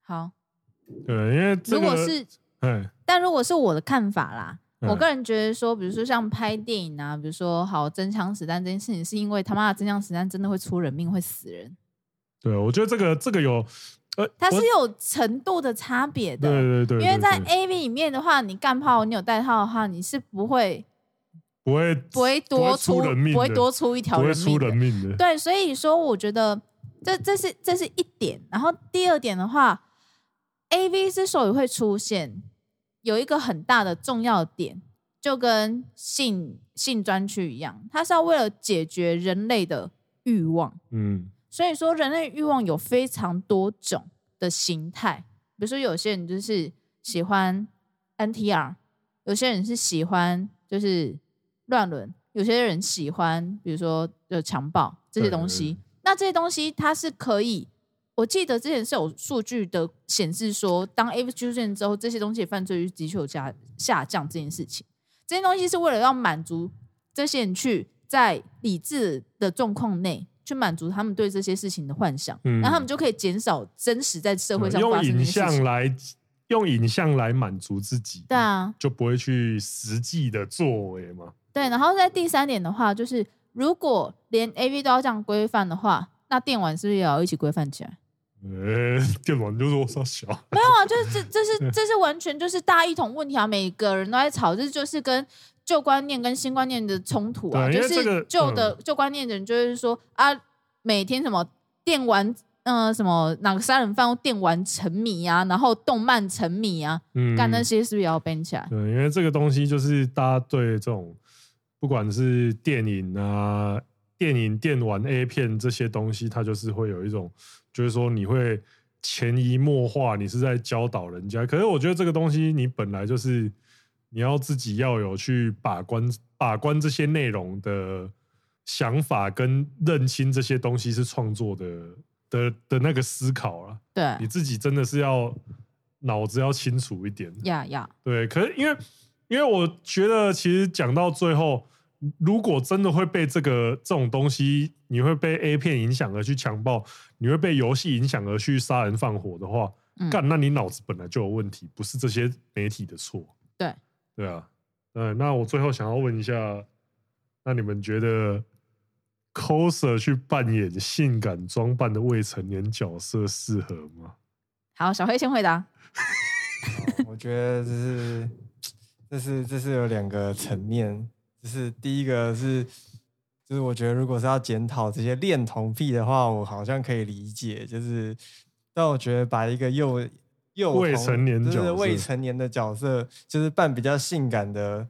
[0.03, 0.31] 好。
[1.07, 2.27] 对，因为、这个、如果是，
[2.61, 11.75] 嗯，但如果是我的看法啦，嗯、我个人觉得说，比如说像拍电影啊，比如说好真枪实弹这件事情，是因为他妈的真枪实弹真的会出人命，会死人。
[12.45, 13.65] 对，我觉得这个这个有，
[14.19, 16.51] 呃，它是有程度的差别的。
[16.51, 20.85] 对对对，因为在 AV 里面的话，你干炮，你有带套的话，你是不会
[21.65, 23.03] 不会不会多出
[23.33, 25.17] 不会多出一条人命，人命的。
[25.17, 26.61] 对，所以说我觉得
[27.03, 28.43] 这这是这是一点。
[28.51, 29.85] 然后第二点的话
[30.69, 32.43] ，AV 之所以会出现，
[33.01, 34.83] 有一个很大的重要点，
[35.19, 39.91] 就跟性性专区一样，它是要为了解决人类的
[40.25, 40.79] 欲望。
[40.91, 41.31] 嗯。
[41.55, 45.25] 所以说，人类欲望有非常多种的形态。
[45.57, 47.69] 比如说，有些人就是喜欢
[48.19, 48.75] NTR，
[49.23, 51.17] 有些人是喜欢就是
[51.67, 55.79] 乱伦，有些人喜欢比如说就强暴这些东西。
[56.03, 57.69] 那这些东西它是可以，
[58.17, 64.29] 我记得之前是有数据的显示说，当 AV 出现之后，这些东西犯罪率的确有下下降。
[64.29, 64.85] 这件事情，
[65.25, 66.73] 这些东西是为了要满足
[67.13, 70.27] 这些人去在理智的状况内。
[70.45, 74.81] 去满足他们对这些事情的幻想，嗯、然后他们就可以减少真实在社会上。
[74.81, 75.95] 用影像来
[76.49, 81.33] 用影像来满足自己，对啊，就不会去实际的作为嘛。
[81.53, 87.97] 对，然后在第三点的话，就是如果连 AV 都要这样规范的话，那电玩是不是也要一起规范起来？
[88.45, 95.27] 呃、欸， 电玩就是我说小，没有啊，就是这这是 这是完全就是大一统问题啊，每个人都在吵，这就是跟。
[95.65, 100.29] 旧观念跟新观念的冲突啊，这个、就是旧的旧、嗯、观念的人就是说啊，
[100.83, 101.49] 每天什么
[101.83, 102.29] 电玩，
[102.65, 107.01] 嗯、呃，什么哪个杀人犯电玩沉迷啊，然后动漫沉迷啊，
[107.37, 108.67] 干、嗯、那些是不是也要 ban 起来？
[108.69, 111.17] 对，因为这个东西就是大家对这种
[111.81, 113.81] 不管是电影啊、
[114.19, 117.31] 电影、电玩、A 片这些东西，它就是会有一种，
[117.73, 118.63] 就是说你会
[119.01, 121.47] 潜移默化，你是在教导人家。
[121.47, 123.51] 可是我觉得这个东西你本来就是。
[124.15, 128.09] 你要自己要有去把关把关这些内容的
[128.65, 131.67] 想法跟认清这些东西是创作的
[132.31, 133.79] 的的那个思考了。
[133.93, 135.35] 对，你自己真的是要
[135.99, 137.35] 脑子要清楚一点。
[137.43, 138.79] 呀呀，对，可是因为
[139.27, 141.67] 因为我觉得其实讲到最后，
[142.19, 146.85] 如果真的会被这个这种东西，你会被 A 片影响而去强暴，
[147.19, 149.73] 你会被游戏影响而去杀人放火的话，
[150.09, 153.27] 干，那你脑子本来就有问题，不是这些媒体的错。
[153.59, 153.75] 对。
[154.17, 154.49] 对啊，
[154.95, 156.65] 嗯，那我最后想要问一下，
[157.43, 158.43] 那你们觉得
[159.33, 164.15] coser 去扮演性感装扮的未成年角色适合吗？
[164.77, 165.65] 好，小黑先回答。
[167.07, 168.31] 我觉得这是，
[169.11, 171.09] 这是，这是有两个层面，
[171.43, 172.65] 就是第一个是，
[173.45, 178.17] 就是我觉得如果是要检讨这些恋童癖的话，我好像可以理解，就是，
[178.73, 180.01] 但我觉得把一个幼
[180.55, 184.87] 幼未成年，就是未成年的角色，就是扮比较性感的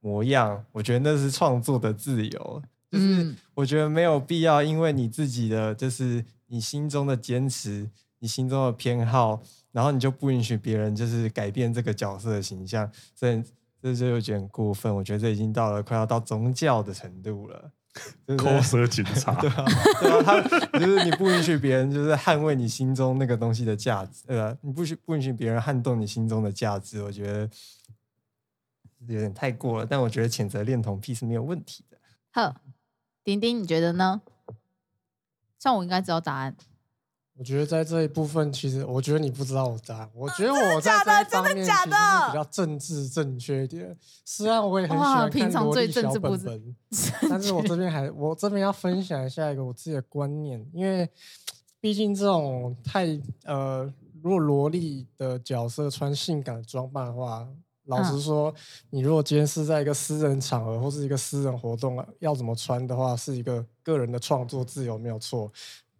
[0.00, 2.62] 模样，我觉得那是创作的自由。
[2.90, 7.86] 就是我觉得没有必要，因为你自己的就是你心中的坚持，
[8.20, 13.42] 你心中的偏好，然后你就不允许别人就是改变这个角色的形象，这
[13.82, 14.94] 这就有点过分。
[14.94, 17.70] 我觉得这已经到了快要到宗教的程度了，
[18.36, 19.64] 口舌警察， 对啊，
[20.00, 24.56] 对啊，他就是你不允许别人就是捍卫你心中那个东西的价值，呃？
[24.62, 27.48] 你不许不允许别人撼动你心中的价值，我觉得
[29.06, 29.86] 有点太过了。
[29.86, 31.98] 但我觉得谴责恋童癖是没有问题的。
[32.30, 32.60] 好。
[33.24, 34.22] 丁丁，你觉得呢？
[35.58, 36.56] 像我应该知道答案。
[37.38, 40.10] 我觉得在这一部分，其实我觉得你不知道我答案。
[40.12, 43.96] 我觉得我在这一方面其实是比较政治正确一点。
[44.24, 46.76] 虽然我也很喜欢看萝莉小本本，
[47.30, 51.08] 但是我这边还我这边要分享一下一个我自己的观念，因为
[51.80, 53.06] 毕竟这种太
[53.44, 53.84] 呃，
[54.20, 57.48] 如果萝莉的角色穿性感的装扮的话。
[57.84, 58.54] 老实说，
[58.90, 65.50] 你如果今天是在一个私人场合或是一个私人活动，要怎么穿的话，是一个个人的创作自由，没有错。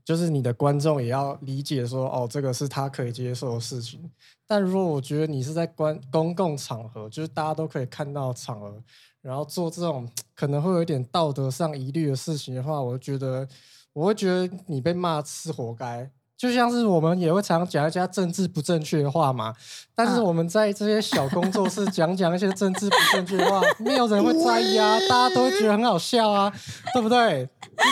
[0.08, 4.10] 就是你的观众也要理解说，哦，这个是他可以接受的事情。
[4.46, 8.74] 但如果我觉得你是在关公共场合，就是大家都可以看到场合，
[9.20, 13.46] 然后做这种可能会有一点道德上疑虑的事情的话，我觉得
[13.92, 16.10] 我会觉得你被骂是活该。
[16.38, 19.54] 就像是我们也会常讲一些政治不正确的话嘛，
[19.94, 26.50] 但是我们在这些小工作室 讲讲一些政治不正确的话，没有人会在意啊，大家都会觉得很好笑啊，
[26.94, 27.46] 对不对？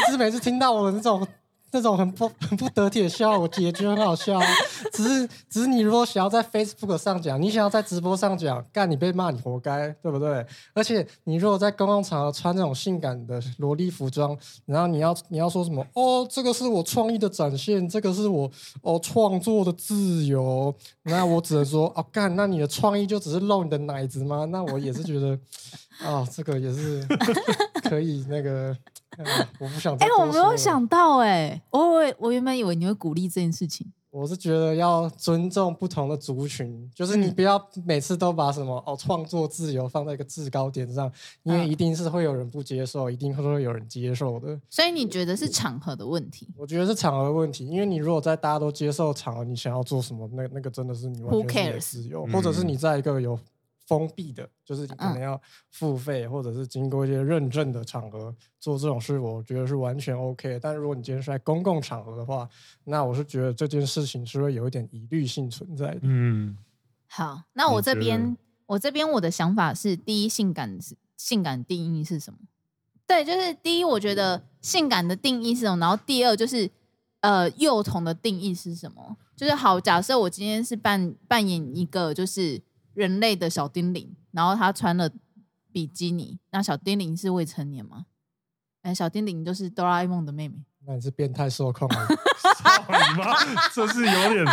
[0.09, 1.29] 一直每次听到我们这种。
[1.77, 4.47] 这种很不 很不得体的笑，我也觉得很好笑啊。
[4.95, 10.45] 只是只是你如果想要在 Facebook 上讲，你想要在直播上讲，干你被骂你活该，对不对？
[10.73, 14.35] 而且你如果在公共场合穿那种性感的萝莉服装，
[14.65, 15.87] 然后你要你要说什么？
[15.93, 20.75] 哦，这个是我创意的展现，这个是我哦创作的自由。
[21.03, 24.47] 那我只能说，哦干，那你的创意就只是露你的奶子吗？
[24.47, 25.39] 那我也是觉得，
[26.05, 27.07] 哦，这个也是
[27.83, 28.75] 可以那个。
[29.59, 29.95] 我不想。
[29.95, 33.93] 哎、欸，我没有想到哎、我我我原本以为你会鼓励这件事情。
[34.11, 44.59] 我是觉得要尊重不同的族群，就是你不要每次都把什么哦创作自由放在一个制高点上，因为一定是会有人不接受，一定会有人接受的。
[44.71, 46.49] 所以你觉得是场合的问题？
[46.57, 53.39] 我觉得是场合的问题，因为你如果在大家都接受场合，你想要做什么，那那个真的是你完全是自由，或者是你在一个有。
[53.87, 60.59] 封闭的，就是你可能要付费，或者是经过一些认证的场合做这种事，我觉得是完全 OK。
[60.61, 62.49] 但如果你今天是在公共场合的话，
[62.83, 66.01] 那我是觉得这件事情是会有一点疑虑性存在的。
[66.03, 66.59] 嗯，
[67.07, 72.41] 好，那我这边我这边我的想法是：第一，性感是性感定义是什么？
[73.07, 75.79] 对，就是第一，我觉得性感的定义是什么？
[75.79, 76.69] 然后第二，就是
[77.21, 79.17] 呃，幼童的定义是什么？
[79.37, 82.61] 就是好，假设我今天是扮扮演一个就是。
[82.97, 85.11] 人类的小精灵，然后他穿了
[85.71, 86.39] 比基尼。
[86.51, 88.07] 那小精灵是未成年吗？
[88.83, 90.55] 哎，小精灵就是哆啦 A 梦的妹妹。
[90.87, 92.07] 那你是变态受控吗？
[92.89, 93.35] 你妈，
[93.75, 94.45] 这是有点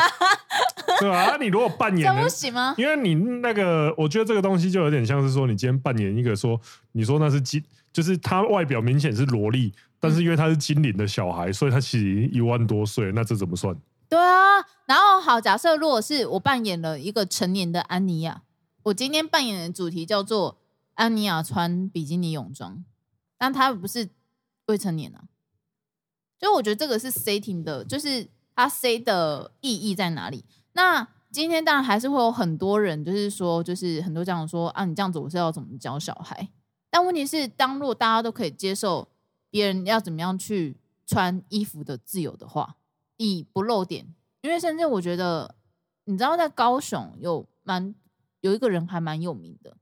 [0.99, 1.31] 对吧？
[1.31, 2.75] 啊，你如果扮演，不行吗？
[2.77, 6.59] 因为你那个，我觉得这个东西就有点像是说，你今天扮演一个说，
[6.91, 13.75] 你说那是精，就是他外表明显是萝莉，但是因为他是精灵的小孩，所以他其实一万多岁，那这怎么算？
[14.13, 18.43] 对啊，然后好，假设如果是我扮演了一个成年的安妮亚，
[18.83, 20.59] 我今天扮演的主题叫做
[20.93, 22.85] 安妮亚穿比基尼泳装，
[23.39, 24.11] 但她不是
[24.67, 25.23] 未成年啊，
[26.39, 30.45] 所以我觉得这个是 setting 的，就是它 set 的意义在哪里？
[30.73, 36.49] 那今天当然还是会有很多人，就是说，就是很多家长说啊，你这样子我是要怎么教小孩？
[36.91, 39.07] 但问题是，当如果大家都可以接受
[39.49, 42.75] 别人要怎么样去穿衣服的自由的话。
[43.31, 45.55] 以不露点，因为甚至我觉得，
[46.05, 47.93] 你知道，在高雄有蛮
[48.41, 49.77] 有一个人还蛮有名的，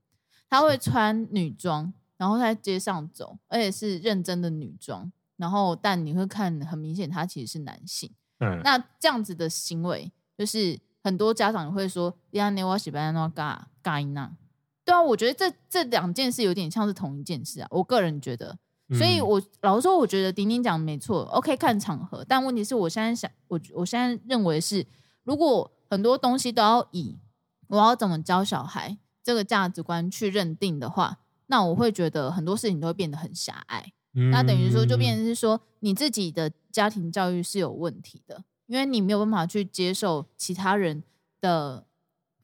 [0.48, 8.10] 他会穿女装，然后在街上走，而且是认真的女装，然后但你会看很明显，他其实是男性。
[8.38, 14.32] 嗯，那这样子的行为，就是很多家长会说，呀，你我喜欢那嘎嘎音呐，
[14.84, 18.58] 对啊，我觉得这这两件事有点像是同一件事啊，我个人觉得。
[18.94, 22.24] 所以我，我老实说，我觉得丁丁讲的没错，OK，看场合。
[22.28, 24.86] 但问题是我现在想，我我现在认为是，
[25.24, 27.16] 如果很多东西都要以
[27.68, 33.92] 我要怎么教小孩这个价值观去认定的话，那我会觉得很多事情都会变得很狭隘。
[34.14, 41.02] 嗯、那等于说，就变成是说，你自己的家庭教育是有问题的，因为你没有办法去接受其他人
[41.40, 41.86] 的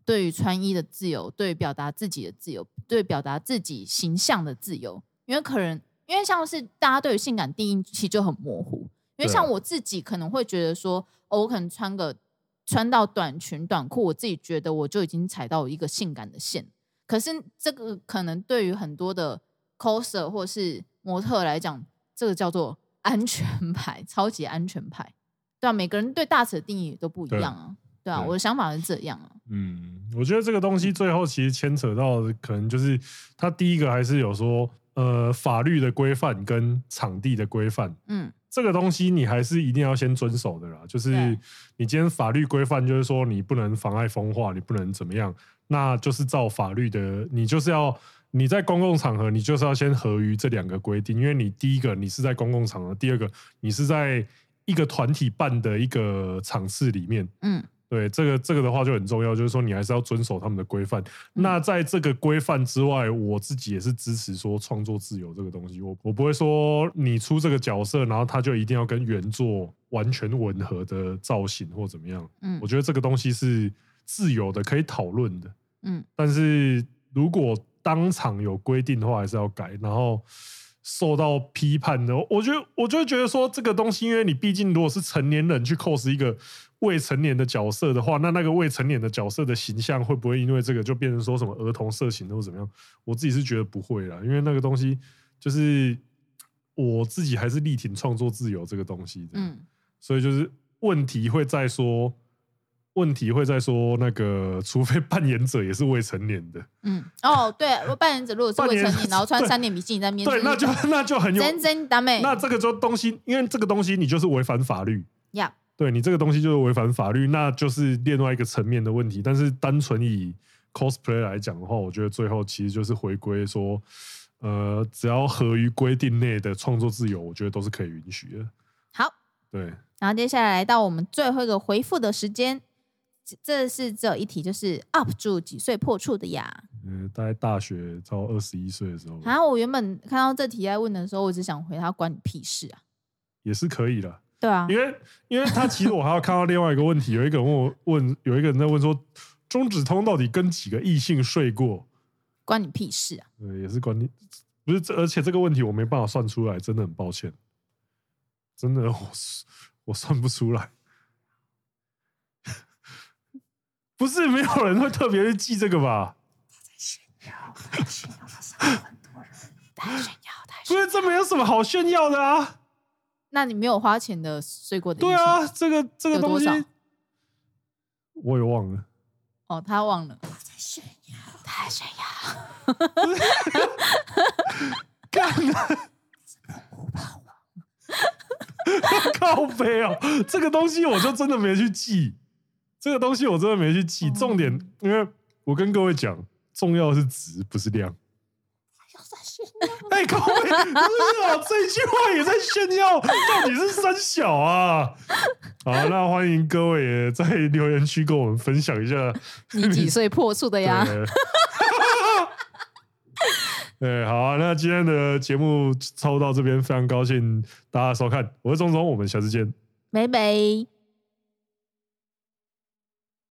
[0.07, 5.79] 对于穿衣的自由，对于表达自己的自由，对表达自己形象的自由，因为可能。
[6.09, 8.89] 因为像是大家对于性感定义其实就很模糊，
[9.19, 12.17] 因为像我自己可能会觉得说，哦，我可能穿个
[12.65, 16.67] 穿到短裙短裤，我自己觉得我就已经踩到一个性感的线。
[17.07, 19.41] 可是这个可能对于很多的
[19.79, 21.85] coser 或是模特来讲，
[22.17, 25.15] 这个叫做 安全牌，超级安全牌。
[25.61, 27.77] 对啊，每个人对大尺的定义都不一样啊。
[28.03, 29.31] 对，对啊，对我的想法是这样啊。
[29.51, 32.99] 嗯，我觉得这个东西最后其实牵扯到的可能就是，
[33.37, 37.94] 他第一个还是有说，呃，法律的规范跟场地的规范。
[38.09, 38.32] 嗯。
[38.51, 41.11] 这个东西你还是一定要先遵守的啦，就是
[41.76, 45.32] 你今天法律规范就是说你不能妨碍风化，你不能怎么样，
[45.68, 47.94] 那就是照法律的，你就是要
[48.30, 53.30] 你在公共场合，你就是要先合于这两个规定，因为你第一个你是在公共场合，第二个
[53.61, 54.26] 你是在
[54.64, 57.62] 一个团体办的一个场次里面，嗯。
[57.89, 61.03] 对，这个这个的话就很重要，就是说你还是要遵守他们的规范。
[61.32, 65.80] 那在这个规范之外，我自己也是支持说创作自由这个东西。
[65.80, 72.28] 我我不会说你出这个角色，然后他就一定要跟原作完全吻合的造型或怎么样。
[72.43, 73.72] 嗯，我觉得这个东西是
[74.05, 75.51] 自由的，可以讨论的。
[75.84, 76.84] 嗯，但是
[77.14, 80.22] 如果当场有规定的话，还是要改，然后
[80.91, 82.16] 受到批判的。
[82.30, 86.36] 我觉得我就会觉得说这个东西，因为你毕竟如果是成年人去 cos 一个。
[86.80, 92.70] 未成年的角色的话，那那个未成年的角色的形象会不会因为这个就变成说什么儿童色情或怎么样？
[93.03, 94.97] 我自己是觉得不会啦，因为那个东西
[95.41, 95.99] 就是
[96.76, 99.30] 我自己还是力挺创作自由这个东西的。
[99.32, 99.59] 嗯，
[99.99, 102.14] 所以就是问题会在说，
[102.99, 106.61] 问题会在说那个，除非扮演者也是未成年的。
[106.82, 112.20] 嗯，哦，对，扮演者如果是未成年， 然后穿三点比基尼在面对，对，那就 那就很有真真打美。
[112.20, 115.05] 那这个就东西，因为这个东西你就是违反法律。
[115.32, 115.55] 呀。
[115.76, 119.22] 对你这个东西就是违反法律，那就是另外一个层面的问题。
[119.22, 120.34] 但是单纯以
[120.72, 123.80] cosplay 来讲的话，我觉得最后其实就是回归说，
[124.40, 128.44] 呃，只要合于规定内的创作自由，我觉得都是可以允许的。
[128.92, 129.14] 好，
[129.53, 129.72] 对。
[130.01, 132.61] 然后接下来到我们最后一个回复的时间，
[133.43, 136.64] 这是只有一题，就是 UP 主几岁破处的呀？
[136.85, 139.20] 嗯，大概大学超二十一岁的时候。
[139.24, 142.81] 然后我原本看到这题在问的时候，我只想回他关你屁事啊，
[143.43, 144.20] 也是可以的。
[144.41, 144.95] 对啊，因为
[145.26, 149.05] 因为他其实我还要看到另外一个问题，有一个人问我问，有一个人在问说，
[149.49, 151.87] 中指通到底跟几个异性睡过？
[152.45, 153.26] 关你屁事啊！
[153.39, 154.09] 对，也是关你，
[154.64, 157.31] 不是，而且这个问题我没办法算出来，真的很抱歉，
[158.57, 159.11] 真的我
[159.85, 160.70] 我算不出来，
[163.99, 166.14] 不是没有人会特别去记这个吧？
[166.49, 169.30] 他在炫耀，他炫耀，他少很多人，
[169.74, 172.61] 他在炫耀，他不是这没有什么好炫耀的啊。
[173.30, 175.01] 那你没有花钱的睡过的？
[175.01, 176.46] 对啊，这个这个东西
[178.14, 178.84] 我也忘了。
[179.49, 180.16] 哦，他忘了。
[180.22, 181.94] 他在炫耀，他在炫耀。
[185.11, 185.68] 干了！
[189.18, 192.16] 靠北哦，这个东西我就真的没去记。
[192.81, 194.11] 这个东西我真的没去记。
[194.11, 195.07] 重点，因为
[195.45, 196.18] 我跟各位讲，
[196.55, 197.95] 重要的是值，不是量。
[199.91, 204.91] 哎，各位，不是啊，这一句话也在炫耀，到底是三小啊？
[205.64, 209.12] 好，那欢迎各位也在留言区跟我们分享一下，
[209.55, 210.85] 你几岁破处的呀？
[213.79, 219.53] 对，好啊，那今天的节目差不多到这边，非常高兴大家收看，我是钟总，我们下次见，
[219.93, 220.78] 拜拜。